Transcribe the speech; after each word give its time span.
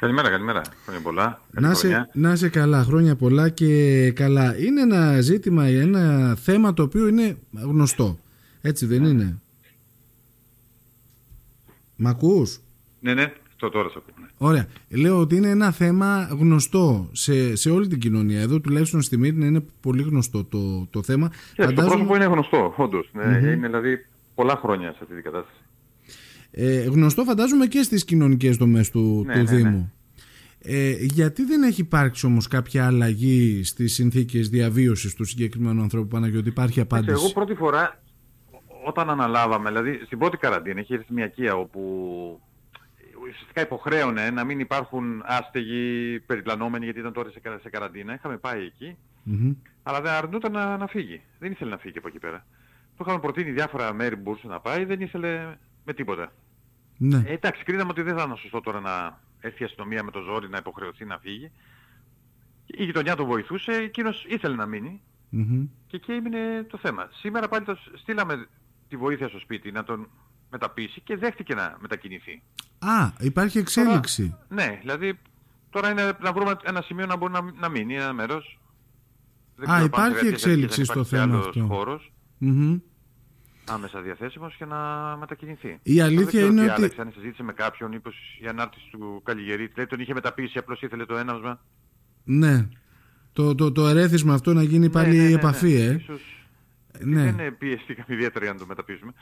Καλημέρα, 0.00 0.30
καλημέρα. 0.30 0.62
Χρόνια 0.84 1.02
πολλά. 1.02 1.40
Να 1.50 1.74
σε, 1.74 2.08
να 2.12 2.36
σε 2.36 2.48
καλά, 2.48 2.82
χρόνια 2.84 3.16
πολλά 3.16 3.48
και 3.48 4.10
καλά. 4.14 4.56
Είναι 4.58 4.80
ένα 4.80 5.20
ζήτημα, 5.20 5.64
ένα 5.66 6.34
θέμα 6.34 6.74
το 6.74 6.82
οποίο 6.82 7.06
είναι 7.06 7.36
γνωστό. 7.52 8.18
Έτσι 8.60 8.86
δεν 8.86 9.04
είναι; 9.04 9.38
Μ' 11.96 12.06
ακούς; 12.06 12.60
Ναι, 13.00 13.14
ναι, 13.14 13.32
το 13.56 13.68
τώρα 13.70 13.88
σε 13.88 13.94
ακούω. 13.98 14.14
ναι. 14.20 14.26
Ωραία. 14.38 14.66
Λέω 14.88 15.18
ότι 15.20 15.36
είναι 15.36 15.48
ένα 15.48 15.70
θέμα 15.70 16.28
γνωστό 16.30 17.08
σε, 17.12 17.56
σε 17.56 17.70
όλη 17.70 17.86
την 17.86 17.98
κοινωνία. 17.98 18.40
Εδώ 18.40 18.60
τουλάχιστον 18.60 19.02
στη 19.02 19.16
Μύρνη 19.16 19.46
είναι 19.46 19.64
πολύ 19.80 20.02
γνωστό 20.02 20.44
το, 20.44 20.86
το 20.90 21.02
θέμα. 21.02 21.30
Και 21.54 21.64
το 21.66 21.72
πρόσωπο 21.72 22.14
είναι 22.16 22.24
γνωστό, 22.24 22.74
όντως. 22.76 23.10
Ναι, 23.12 23.24
Είναι 23.36 23.66
δηλαδή 23.66 24.06
πολλά 24.34 24.56
χρόνια 24.56 24.92
σε 24.92 24.98
αυτή 25.02 25.14
την 25.14 25.22
κατάσταση. 25.24 25.58
Ε, 26.56 26.80
γνωστό 26.82 27.24
φαντάζομαι 27.24 27.66
και 27.66 27.82
στις 27.82 28.04
κοινωνικές 28.04 28.56
δομές 28.56 28.90
του, 28.90 29.22
Ναι, 29.26 29.32
του 29.32 29.38
ναι, 29.38 29.44
ναι. 29.50 29.56
Δήμου. 29.56 29.92
Ε, 30.66 30.90
γιατί 31.00 31.44
δεν 31.44 31.62
έχει 31.62 31.80
υπάρξει 31.80 32.26
όμως 32.26 32.48
κάποια 32.48 32.86
αλλαγή 32.86 33.64
στις 33.64 33.94
συνθήκες 33.94 34.48
διαβίωσης 34.48 35.14
του 35.14 35.24
συγκεκριμένου 35.24 35.82
ανθρώπου 35.82 36.08
Παναγιώτη, 36.08 36.48
υπάρχει 36.48 36.80
Εντάξει, 36.80 36.96
απάντηση; 37.04 37.24
Εγώ 37.24 37.32
πρώτη 37.34 37.54
φορά 37.54 38.02
όταν 38.86 39.10
αναλάβαμε, 39.10 39.68
δηλαδή 39.70 40.00
στην 40.04 40.18
πρώτη 40.18 40.36
καραντίνα, 40.36 40.80
είχε 40.80 40.94
έρθει 40.94 41.12
μια 41.12 41.24
οικία 41.26 41.54
όπου 41.54 41.80
ουσιαστικά 43.28 43.60
υποχρέωνε 43.60 44.30
να 44.30 44.44
μην 44.44 44.60
υπάρχουν 44.60 45.22
άστεγοι 45.24 46.20
περιπλανόμενοι 46.26 46.84
γιατί 46.84 46.98
ήταν 47.00 47.12
τώρα 47.12 47.30
σε, 47.30 47.40
κα- 47.40 47.58
σε 47.62 47.70
καραντίνα. 47.70 48.14
Είχαμε 48.14 48.36
πάει 48.36 48.62
εκεί, 48.64 48.96
Μμμ. 49.22 49.52
αλλά 49.82 50.00
δεν 50.00 50.12
αρνούταν 50.12 50.52
να, 50.52 50.76
να 50.76 50.86
φύγει. 50.86 51.20
Δεν 51.38 51.50
ήθελε 51.50 51.70
να 51.70 51.78
φύγει 51.78 51.98
από 51.98 52.08
εκεί 52.08 52.18
πέρα. 52.18 52.46
Του 52.96 53.02
είχαμε 53.06 53.20
προτείνει 53.20 53.50
διάφορα 53.50 53.92
μέρη 53.94 54.16
που 54.16 54.22
μπορούσε 54.22 54.46
να 54.46 54.60
πάει, 54.60 54.84
δεν 54.84 55.00
ήθελε 55.00 55.56
με 55.84 55.94
τίποτα. 55.94 56.32
Ναι. 56.96 57.22
Ε, 57.26 57.32
εντάξει, 57.32 57.62
κρίναμε 57.64 57.90
ότι 57.90 58.02
δεν 58.02 58.16
θα 58.16 58.22
ήταν 58.22 58.36
σωστό 58.36 58.60
τώρα 58.60 58.80
να 58.80 59.20
έρθει 59.40 59.62
η 59.62 59.64
αστυνομία 59.64 60.02
με 60.02 60.10
το 60.10 60.20
ζόρι 60.20 60.48
να 60.48 60.56
υποχρεωθεί 60.58 61.04
να 61.04 61.18
φύγει. 61.18 61.50
Η 62.66 62.84
γειτονιά 62.84 63.16
τον 63.16 63.26
βοηθούσε, 63.26 63.72
εκείνος 63.72 64.24
ήθελε 64.28 64.54
να 64.54 64.66
μείνει 64.66 65.00
Μμμ. 65.28 65.66
και 65.86 65.96
εκεί 65.96 66.12
έμεινε 66.12 66.66
το 66.70 66.78
θέμα. 66.78 67.08
Σήμερα 67.12 67.48
πάλι 67.48 67.64
το 67.64 67.74
σ- 67.74 67.98
στείλαμε 67.98 68.48
τη 68.88 68.96
βοήθεια 68.96 69.28
στο 69.28 69.38
σπίτι 69.38 69.72
να 69.72 69.84
τον 69.84 70.08
μεταπίσει 70.50 71.00
και 71.00 71.16
δέχτηκε 71.16 71.54
να 71.54 71.76
μετακινηθεί. 71.80 72.42
Α, 72.78 73.10
υπάρχει 73.20 73.58
εξέλιξη. 73.58 74.36
Ναι, 74.48 74.78
δηλαδή 74.80 75.18
τώρα 75.70 75.90
είναι 75.90 76.12
να 76.20 76.32
βρούμε 76.32 76.56
ένα 76.64 76.82
σημείο 76.82 77.06
να 77.06 77.16
μπορεί 77.16 77.32
να, 77.32 77.40
να 77.58 77.68
μείνει, 77.68 77.94
ένα 77.94 78.12
μέρος. 78.12 78.58
Δεν 79.56 79.68
Α, 79.70 79.72
ξέρω, 79.72 79.84
υπάρχει 79.84 79.90
πάνω 80.00 80.08
σε 80.08 80.14
κάποιες 80.14 80.32
εξέλιξη 80.32 80.64
αρχές 80.64 80.76
δεν 80.76 80.84
στο 80.86 81.16
υπάρχει 81.16 81.16
θέμα 81.16 81.34
άλλος 81.34 81.46
αυτό. 81.46 81.74
χώρος 81.74 82.12
Μμμ. 82.38 82.78
Άμεσα 83.66 84.00
διαθέσιμος 84.00 84.54
και 84.56 84.64
να 84.64 84.76
μετακινηθεί. 85.20 85.78
Η 85.82 85.94
Τώρα 85.94 86.06
αλήθεια 86.06 86.24
δεν 86.24 86.26
ξέρω 86.34 86.46
είναι 86.46 86.60
τι 86.60 86.68
ότι- 86.68 86.76
άλλαξε, 86.78 87.00
αν 87.00 87.10
συζήτησε 87.14 87.42
με 87.42 87.52
κάποιον, 87.52 87.90
μήπως 87.90 88.14
η 88.42 88.46
ανάρτηση 88.46 88.88
του 88.90 89.20
Καλλιγερή, 89.24 89.70
λέει 89.76 89.86
τον 89.86 90.00
είχε 90.00 90.14
μεταπίσει, 90.14 90.58
απλώς 90.58 90.82
ήθελε 90.82 91.04
το 91.06 91.16
έναυσμα. 91.16 91.60
Ναι. 92.24 92.68
Το, 93.32 93.54
το, 93.54 93.72
το 93.72 93.86
ερέθισμα 93.86 94.34
αυτό 94.34 94.52
να 94.52 94.62
γίνει 94.62 94.90
πάλι 94.90 95.08
Ναι, 95.08 95.14
ναι, 95.16 95.22
ναι, 95.22 95.28
ναι. 95.28 95.34
επαφή, 95.34 95.74
ε. 95.74 95.92
Ίσως 95.94 96.20
Ναι. 96.98 97.32
δεν 97.32 97.58
πιέστηκαμε 97.58 98.06
ιδιαίτερα 98.16 98.44
για 98.44 98.54
να 98.54 98.60
το 98.60 98.66
μεταπίσουμε. 98.66 99.12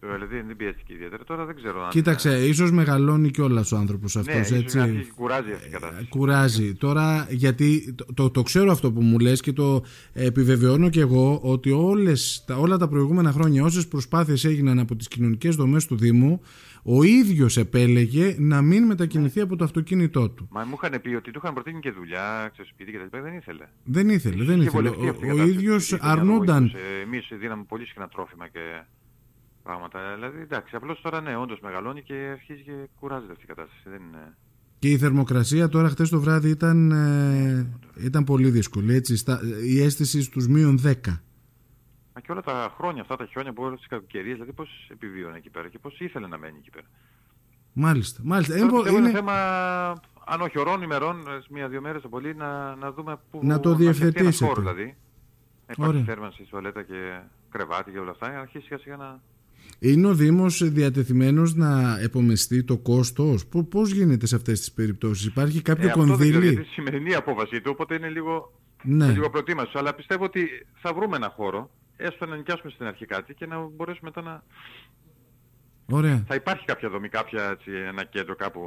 Το 0.00 0.06
δηλαδή 0.14 0.40
δεν 0.46 0.56
πιέστηκε 0.56 0.92
ιδιαίτερα. 0.92 1.24
Τώρα 1.24 1.44
δεν 1.44 1.54
ξέρω 1.56 1.82
αν... 1.84 1.90
Κοίταξε, 1.90 2.46
ίσως 2.46 2.70
μεγαλώνει 2.70 3.30
κιόλας 3.30 3.72
ο 3.72 3.76
άνθρωπος 3.76 4.14
ναι, 4.14 4.20
αυτός, 4.20 4.40
ίσως 4.40 4.58
έτσι. 4.58 4.76
να 4.76 4.82
αρχίσει, 4.82 5.10
κουράζει 5.10 5.52
αυτή 5.52 5.68
η 5.68 5.70
κατάσταση. 5.70 6.06
Κουράζει. 6.08 6.74
Τώρα, 6.74 7.26
γιατί 7.30 7.94
το, 7.94 8.04
το, 8.14 8.30
το 8.30 8.42
ξέρω 8.42 8.70
αυτό 8.70 8.92
που 8.92 9.02
μου 9.02 9.18
λες 9.18 9.40
και 9.40 9.52
το 9.52 9.82
επιβεβαιώνω 10.12 10.88
και 10.88 11.00
εγώ 11.00 11.40
ότι 11.42 11.70
όλες, 11.70 12.44
τα, 12.46 12.56
όλα 12.56 12.76
τα 12.76 12.88
προηγούμενα 12.88 13.32
χρόνια 13.32 13.64
όσες 13.64 13.88
προσπάθειες 13.88 14.44
έγιναν 14.44 14.78
από 14.78 14.96
τις 14.96 15.08
κοινωνικές 15.08 15.56
δομές 15.56 15.86
του 15.86 15.96
Δήμου 15.96 16.40
ο 16.82 17.02
ίδιος 17.02 17.56
επέλεγε 17.56 18.36
να 18.38 18.62
μην 18.62 18.84
μετακινηθεί 18.84 19.40
από 19.40 19.56
το 19.56 19.64
αυτοκίνητό 19.64 20.30
του. 20.30 20.48
Μα 20.50 20.64
μου 20.64 20.78
είχαν 20.82 21.00
πει 21.00 21.14
ότι 21.14 21.30
του 21.30 21.40
είχαν 21.42 21.54
προτείνει 21.54 21.80
και 21.80 21.90
δουλειά, 21.90 22.48
ξέρω 22.52 22.68
σπίτι 22.68 22.90
και 22.90 22.96
τα 22.98 23.04
λοιπά, 23.04 23.20
δεν 23.20 23.34
ήθελε. 23.36 23.64
Δεν 23.84 24.08
ήθελε, 24.08 24.44
δεν 24.44 24.56
Είχε 24.60 24.66
ήθελε. 24.68 24.88
βολευτεί 24.88 25.06
Ο, 25.06 25.08
αυτή 25.10 25.26
η 25.26 25.30
ο 25.30 25.32
κατάσταση. 25.34 25.50
ίδιος 25.58 25.90
Η 25.90 25.94
γειτονιά 25.94 26.14
τον 26.14 26.22
αρνούνταν. 26.22 26.60
βοηθούσε. 26.62 26.84
Εμείς 27.04 27.28
δίναμε 27.40 27.64
πολύ 27.68 27.84
συχνά 27.86 28.08
τρόφιμα 28.08 28.48
και 28.48 28.60
πράγματα. 29.68 30.14
Δηλαδή 30.14 30.40
εντάξει, 30.40 30.76
απλώς 30.76 31.00
τώρα 31.00 31.20
ναι, 31.20 31.36
όντως 31.36 31.60
μεγαλώνει 31.60 32.02
και 32.02 32.14
αρχίζει 32.32 32.62
και 32.62 32.72
κουράζεται 33.00 33.32
αυτή 33.32 33.44
η 33.44 33.46
κατάσταση. 33.46 33.82
Δεν 33.84 34.00
είναι... 34.08 34.36
Και 34.78 34.88
η 34.90 34.98
θερμοκρασία 34.98 35.68
τώρα 35.68 35.88
χτες 35.88 36.08
το 36.08 36.20
βράδυ 36.20 36.48
ήταν, 36.50 36.90
ε, 36.90 37.66
ήταν 38.04 38.24
πολύ 38.24 38.50
δύσκολη. 38.50 38.94
Έτσι, 38.94 39.16
στα, 39.16 39.40
η 39.64 39.82
αίσθηση 39.82 40.22
στους 40.22 40.46
μείον 40.48 40.78
10. 40.84 40.92
Μα 42.14 42.20
και 42.20 42.32
όλα 42.32 42.40
τα 42.42 42.74
χρόνια 42.78 43.00
αυτά, 43.02 43.16
τα 43.16 43.26
χιόνια 43.26 43.52
που 43.52 43.62
όλες 43.62 43.78
τις 43.78 43.88
κακοκαιρίες, 43.88 44.34
δηλαδή 44.34 44.52
πώς 44.52 44.88
επιβίωνε 44.92 45.36
εκεί 45.36 45.50
πέρα 45.50 45.68
και 45.68 45.78
πώς 45.78 46.00
ήθελε 46.00 46.26
να 46.26 46.38
μένει 46.38 46.56
εκεί 46.58 46.70
πέρα. 46.70 46.86
Μάλιστα. 47.72 48.20
μάλιστα. 48.24 48.54
Τώρα 48.54 48.66
Ε, 48.66 48.70
πιστεύω 48.70 48.96
είναι 48.98 49.08
είναι- 49.08 49.16
θέμα, 49.18 49.34
αν 50.26 50.40
όχι 50.40 50.58
ωρών, 50.58 50.82
ημερών, 50.82 51.16
ε, 51.20 51.38
μία-δύο 51.50 51.80
μέρες 51.80 52.02
το 52.02 52.08
πολύ, 52.08 52.34
να, 52.34 52.74
να 52.76 52.92
δούμε 52.92 53.18
πού 53.30 53.40
Να 53.42 53.60
το 53.60 53.74
φτιαχτεί 53.74 53.84
ένας 53.84 53.98
διευθετήσετε. 53.98 54.44
χώρος, 54.46 54.64
δηλαδή. 54.64 54.84
Να 55.66 55.72
υπάρχει 55.76 55.92
Ωραία. 55.94 56.04
θέρμανση, 56.04 56.42
τουαλέτα 56.50 56.82
και 56.82 57.20
κρεβάτι 57.50 57.90
και 57.90 57.98
όλα 57.98 58.10
αυτά, 58.10 58.26
για 58.26 58.34
να 58.36 58.42
αρχίσει 58.42 58.64
σιγά 58.64 58.78
σιγά 58.78 58.96
να... 58.96 59.20
Είναι 59.78 60.06
ο 60.06 60.14
Δήμος 60.14 60.70
διατεθειμένος 60.70 61.54
να 61.54 61.98
επομιστεί 62.00 62.64
το 62.64 62.76
κόστος; 62.78 63.46
Πο- 63.46 63.64
Πώς 63.64 63.90
γίνεται 63.90 64.26
σε 64.26 64.36
αυτές 64.36 64.58
τις 64.58 64.72
περιπτώσεις; 64.72 65.26
Υπάρχει 65.26 65.62
κάποιο 65.62 65.86
Ε, 65.86 65.90
αυτό 65.90 66.02
δεν 66.02 66.16
ξέρω, 66.18 66.30
κονδύλι; 66.32 66.42
γιατί 66.44 66.54
είναι 66.60 66.66
η 66.70 66.72
σημερινή 66.72 67.14
απόφαση 67.14 67.60
του, 67.60 67.70
οπότε 67.74 67.94
είναι 67.94 68.08
λίγο, 68.08 68.52
Ναι. 68.82 69.10
λίγο 69.12 69.30
προετοίμαστος. 69.30 69.74
Αλλά 69.80 69.94
πιστεύω 69.94 70.24
ότι 70.24 70.46
θα 70.74 70.92
βρούμε 70.94 71.16
ένα 71.16 71.32
χώρο, 71.36 71.70
έστω 71.96 72.26
να 72.26 72.36
νοικιάσουμε 72.36 72.70
στην 72.74 72.86
αρχή 72.86 73.06
κάτι 73.06 73.34
και 73.34 73.46
να 73.46 73.58
μπορέσουμε 73.76 74.10
μετά 74.14 74.30
να... 74.30 74.42
Ωραία. 75.96 76.24
Θα 76.28 76.34
υπάρχει 76.34 76.64
κάποια 76.64 76.88
δομή, 76.88 77.08
κάποια, 77.08 77.50
έτσι, 77.50 77.70
ένα 77.86 78.04
κέντρο 78.04 78.34
κάπου 78.36 78.60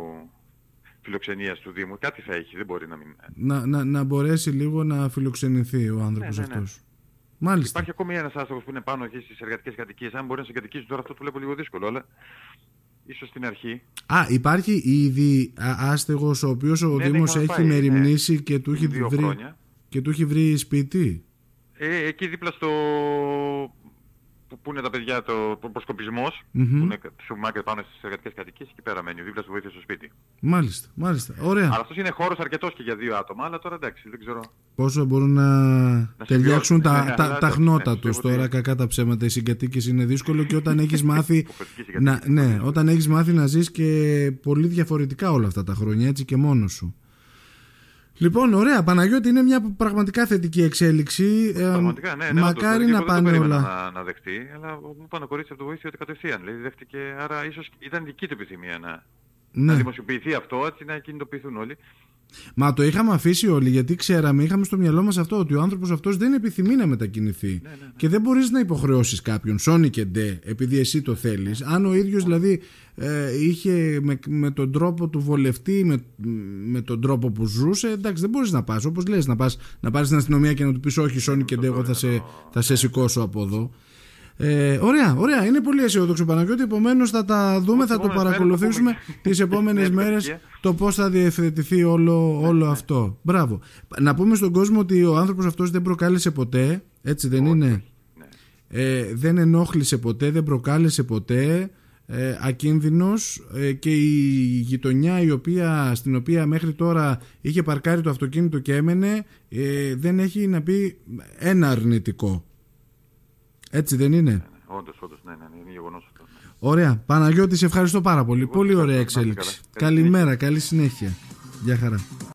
φιλοξενίας 1.02 1.60
του 1.60 1.72
Δήμου. 1.72 1.98
Κάτι 2.00 2.22
θα 2.22 2.34
έχει, 2.36 2.56
δεν 2.58 2.66
μπορεί 2.66 2.88
να 2.88 2.96
μην... 2.96 3.08
Να, 3.36 3.66
να, 3.66 3.84
να 3.84 4.04
μπορέσει 4.04 4.50
λίγο 4.50 4.84
να 4.84 5.10
φιλοξενηθεί 5.10 5.90
ο 5.90 6.00
άνθρωπος 6.02 6.38
Ναι, 6.38 6.42
ναι, 6.44 6.48
ναι. 6.48 6.54
αυτός. 6.54 6.80
Μάλιστα. 7.44 7.70
Υπάρχει 7.70 7.90
ακόμη 7.90 8.16
ένας 8.16 8.34
άστεγος 8.36 8.64
που 8.64 8.70
είναι 8.70 8.82
πάνω 8.82 9.04
εκεί 9.04 9.20
στις 9.20 9.40
εργατικές 9.40 9.76
κατοικίες. 9.76 10.14
Αν 10.14 10.26
μπορεί 10.26 10.40
να 10.40 10.46
συγκατοικήσει 10.46 10.86
τώρα 10.86 11.02
αυτό 11.02 11.14
το 11.14 11.20
βλέπω 11.22 11.40
λίγο 11.40 11.56
δύσκολο, 11.56 11.88
αλλά 11.88 12.06
ίσως 13.06 13.30
στην 13.30 13.46
αρχή. 13.46 13.82
Α, 14.06 14.26
υπάρχει 14.30 14.82
ήδη 14.86 15.54
α, 15.62 15.92
άστεγος 15.92 16.44
ο 16.44 16.50
οποίος 16.50 16.82
ο 16.82 16.88
Ναι, 16.88 17.04
ναι, 17.04 17.10
Δήμος 17.10 17.30
είχαμε 17.30 17.44
έχει 17.44 17.54
πάει, 17.56 17.66
ναι. 17.66 17.74
μεριμνήσει 17.74 18.42
και 18.42 18.60
του 18.60 18.72
έχει 18.74 18.88
Δύο 18.88 19.10
βρει, 19.10 19.18
χρόνια. 19.18 19.58
και 19.90 20.02
του 20.02 20.10
έχει 20.10 20.26
βρει 20.26 20.58
σπίτι; 20.58 21.24
Ε, 21.74 22.06
εκεί 22.06 22.28
δίπλα 22.28 22.52
στο... 22.52 22.70
Που, 24.52 24.60
που 24.62 24.72
είναι 24.72 24.82
τα 24.82 24.90
παιδιά, 24.90 25.24
το, 25.24 25.56
το 25.62 25.70
προσκοπισμός, 25.70 26.42
Μμμ. 26.52 26.78
που 26.80 26.84
είναι 26.86 26.98
στο 27.24 27.36
μάκρυ 27.36 27.64
πάνω 27.64 27.82
στις 27.82 28.02
εργατικές 28.04 28.34
κατοικίες, 28.36 28.70
εκεί 28.72 28.82
πέρα 28.82 29.04
μένει, 29.04 29.22
δίπλα 29.22 29.42
στη 29.42 29.52
βοήθεια 29.52 29.70
στο 29.70 29.82
σπίτι. 29.82 30.12
Μάλιστα, 30.42 30.88
μάλιστα. 30.94 31.34
Ωραία. 31.42 31.66
Αλλά 31.66 31.80
αυτός 31.80 31.98
είναι 31.98 32.10
χώρος 32.10 32.38
αρκετός 32.40 32.74
και 32.74 32.84
για 32.84 32.96
δύο 32.96 33.16
άτομα, 33.18 33.46
αλλά 33.46 33.60
τώρα 33.60 33.76
εντάξει, 33.76 34.10
δεν 34.10 34.20
ξέρω. 34.20 34.42
Πόσο 34.76 35.06
μπορούν 35.06 35.34
να, 35.34 35.44
ταιριάξουν 36.18 36.26
συμβιώσουν, 36.26 36.82
τα, 36.82 37.04
ναι, 37.04 37.14
τα, 37.16 37.24
αλλά 37.24 37.32
τα 37.32 37.38
εντάξει, 37.38 37.58
χνότα 37.58 37.92
ναι, 37.92 37.98
τους 37.98 38.10
πιστεύω 38.10 38.28
τώρα 38.34 38.42
ότι- 38.44 38.56
κακά 38.56 38.76
τα 38.76 38.88
ψέματα 38.88 39.26
οι 39.26 39.30
συγκατοίκες 39.30 39.88
είναι 39.88 40.06
δύσκολο 40.06 40.44
και 40.44 40.56
όταν 40.56 40.80
έχεις 40.86 41.04
μάθει 41.04 41.38
Υποχρεωτική 41.38 41.82
να, 42.00 42.12
συγκατοίκηση, 42.12 42.32
ναι, 42.32 42.56
πολύ 42.58 42.68
όταν 42.68 42.88
έχεις 42.88 43.08
μάθει 43.08 43.32
να 43.34 43.48
ζεις 43.48 43.72
και 43.72 43.88
πολύ 44.42 44.68
διαφορετικά 44.68 45.32
όλα 45.32 45.48
αυτά 45.48 45.64
τα 45.64 45.74
χρόνια 45.74 46.08
έτσι 46.08 46.26
και 46.26 46.36
μόνος 46.36 46.72
σου 46.74 46.96
Λοιπόν, 48.22 48.54
ωραία, 48.54 48.84
Παναγιώτη, 48.84 49.30
είναι 49.30 49.42
μια 49.42 49.62
πραγματικά 49.78 50.26
θετική 50.26 50.62
εξέλιξη. 50.62 51.54
Ε, 51.56 51.60
Πραγματικά, 51.62 52.16
ναι, 52.16 52.30
ναι, 52.32 52.42
μακάρι 52.42 52.84
όντως, 52.84 52.90
να 52.90 52.98
εγώ 52.98 52.98
δεν 52.98 53.00
το 53.00 53.06
πάνε 53.06 53.30
περίμενα 53.30 53.56
όλα. 53.56 53.84
Να, 53.84 53.92
να 53.92 54.04
δεχτεί, 54.04 54.50
αλλά 54.56 54.80
μου 54.82 55.02
είπαν 55.06 55.24
ο 55.24 55.28
κορίτσι 55.28 55.52
από 55.54 55.62
το 55.62 55.68
βοήθεια 55.68 55.90
ότι 55.90 55.98
κατευθείαν, 55.98 56.40
δηλαδή 56.44 56.62
δέχτηκε, 56.62 57.16
άρα 57.20 57.46
ίσως 57.46 57.70
ήταν 57.80 58.06
δική 58.06 58.28
του 58.28 58.34
επιθυμία 58.34 58.78
να, 58.80 58.90
να 58.90 59.04
Ναι. 59.52 59.74
δημοσιοποιηθεί 59.74 60.34
αυτό, 60.34 60.66
έτσι 60.66 60.84
να 60.86 60.98
κινητοποιηθούν 61.00 61.58
όλοι. 61.58 61.78
Μα 62.56 62.74
το 62.74 62.84
είχαμε 62.84 63.14
αφήσει 63.14 63.48
όλοι 63.48 63.70
γιατί 63.70 63.96
ξέραμε, 63.96 64.44
είχαμε 64.44 64.64
στο 64.64 64.78
μυαλό 64.78 65.04
μας 65.04 65.18
αυτό 65.18 65.38
ότι 65.38 65.54
ο 65.54 65.62
άνθρωπος 65.62 65.92
αυτός 65.92 66.18
δεν 66.18 66.34
επιθυμεί 66.34 66.76
να 66.76 66.88
μετακινηθεί. 66.88 67.62
Και 67.96 68.08
δεν 68.08 68.22
μπορείς 68.22 68.50
να 68.50 68.60
υποχρεώσεις 68.60 69.22
κάποιον, 69.22 69.60
σώνει 69.60 69.90
και 69.90 70.06
ντε, 70.06 70.40
επειδή 70.44 70.80
εσύ 70.80 71.02
το 71.02 71.16
θέλεις. 71.16 71.62
Αν 71.62 71.86
ο 71.86 71.94
ίδιος 71.94 72.24
δηλαδή 72.24 72.62
ε, 72.96 73.44
είχε 73.44 74.00
με, 74.02 74.20
με 74.28 74.52
τον 74.52 74.72
τρόπο 74.72 75.08
του 75.08 75.20
βολευτεί, 75.20 75.84
με, 75.86 76.04
με 76.66 76.82
τον 76.82 77.02
τρόπο 77.02 77.32
που 77.32 77.46
ζούσε, 77.46 77.88
εντάξει 77.88 78.22
δεν 78.22 78.30
μπορείς 78.30 78.52
να 78.52 78.64
πας. 78.64 78.86
Όπως 78.86 79.08
λες 79.08 79.26
να 79.26 79.36
πας 79.36 79.58
να 79.80 79.92
πάρεις 79.92 80.08
στην 80.08 80.20
αστυνομία 80.20 80.54
και 80.54 80.66
να 80.66 80.74
του 80.74 80.80
πεις 80.80 80.98
όχι 80.98 81.20
σώνει 81.20 81.44
και 81.44 81.58
ντε, 81.58 81.66
εγώ 81.66 81.84
θα 81.84 81.94
σε, 81.94 82.24
θα 82.52 82.62
σε 82.62 82.76
σηκώσω 82.76 83.22
από 83.22 83.42
εδώ. 83.42 83.72
Ε, 84.38 84.78
ωραία, 84.82 85.16
ωραία. 85.18 85.46
Είναι 85.46 85.62
πολύ 85.62 85.84
αισιόδοξο 85.84 86.26
Παναγιώτη. 86.26 86.62
Επομένως 86.64 87.10
θα 87.10 87.26
τα 87.26 87.62
δούμε, 87.62 87.86
θα 87.86 88.00
το 88.00 88.04
επόμενες 88.04 88.16
μέρες 88.16 88.22
θα 88.22 88.24
παρακολουθήσουμε 88.24 88.92
πούμε. 89.06 89.18
τις 89.22 89.40
επόμενες 89.40 89.90
Ναι, 89.90 89.96
μέρες 89.96 90.24
παιδιά. 90.26 90.42
το 90.62 90.74
πώς 90.74 90.96
θα 90.96 91.10
διευθετηθεί 91.10 91.84
όλο, 91.84 92.42
όλο 92.42 92.66
αυτό. 92.66 93.18
Μπράβο. 93.22 93.60
Να 94.00 94.16
πούμε 94.16 94.36
στον 94.36 94.52
κόσμο 94.52 94.80
ότι 94.80 95.04
ο 95.04 95.18
άνθρωπος 95.18 95.46
αυτός 95.46 95.72
δεν 95.72 95.82
προκάλεσε 95.82 96.32
ποτέ. 96.32 96.84
Έτσι 97.02 97.28
δεν 97.28 97.46
είναι; 97.46 97.84
Ναι. 98.18 98.26
Ε, 98.68 99.14
δεν 99.14 99.38
ενόχλησε 99.38 99.98
ποτέ, 99.98 100.32
δεν 100.32 100.44
προκάλεσε 100.44 101.04
ποτέ. 101.04 101.70
Ε, 102.14 102.38
ακίνδυνος 102.42 103.48
ε, 103.56 103.72
και 103.74 103.90
η 103.90 104.60
γειτονιά 104.66 105.22
η 105.22 105.32
οποία, 105.32 105.92
στην 105.96 106.16
οποία 106.16 106.46
μέχρι 106.46 106.74
τώρα 106.74 107.20
είχε 107.42 107.64
παρκάρει 107.64 108.02
το 108.02 108.10
αυτοκίνητο 108.10 108.60
και 108.60 108.76
έμενε 108.76 109.26
ε, 109.50 109.96
δεν 109.96 110.20
έχει 110.20 110.48
να 110.48 110.62
πει 110.62 110.98
ένα 111.38 111.70
αρνητικό 111.70 112.46
έτσι 113.72 113.96
δεν 113.96 114.12
είναι; 114.14 114.44
Όντως, 114.66 114.98
όντως, 115.02 115.20
ναι, 115.24 115.32
ναι, 115.32 115.38
ναι, 115.52 115.58
είναι 115.62 115.72
γεγονός 115.72 116.04
αυτό. 116.12 116.24
ναι. 116.24 116.50
Ωραία. 116.60 117.04
Παναγιώτη, 117.06 117.56
σε 117.56 117.66
ευχαριστώ 117.66 118.02
πάρα 118.02 118.26
πολύ. 118.26 118.42
Εγώ 118.42 118.52
πολύ 118.52 118.70
ευχαριστώ. 118.72 118.82
ωραία 118.92 118.96
Να 118.96 119.02
είστε 119.08 119.20
εξέλιξη. 119.20 119.60
καλά. 119.74 119.86
Καλή 119.86 120.00
Καλημέρα, 120.00 120.36
καλή 120.36 120.60
συνέχεια. 120.60 121.14
Γεια 121.64 121.78
χαρά. 121.78 122.00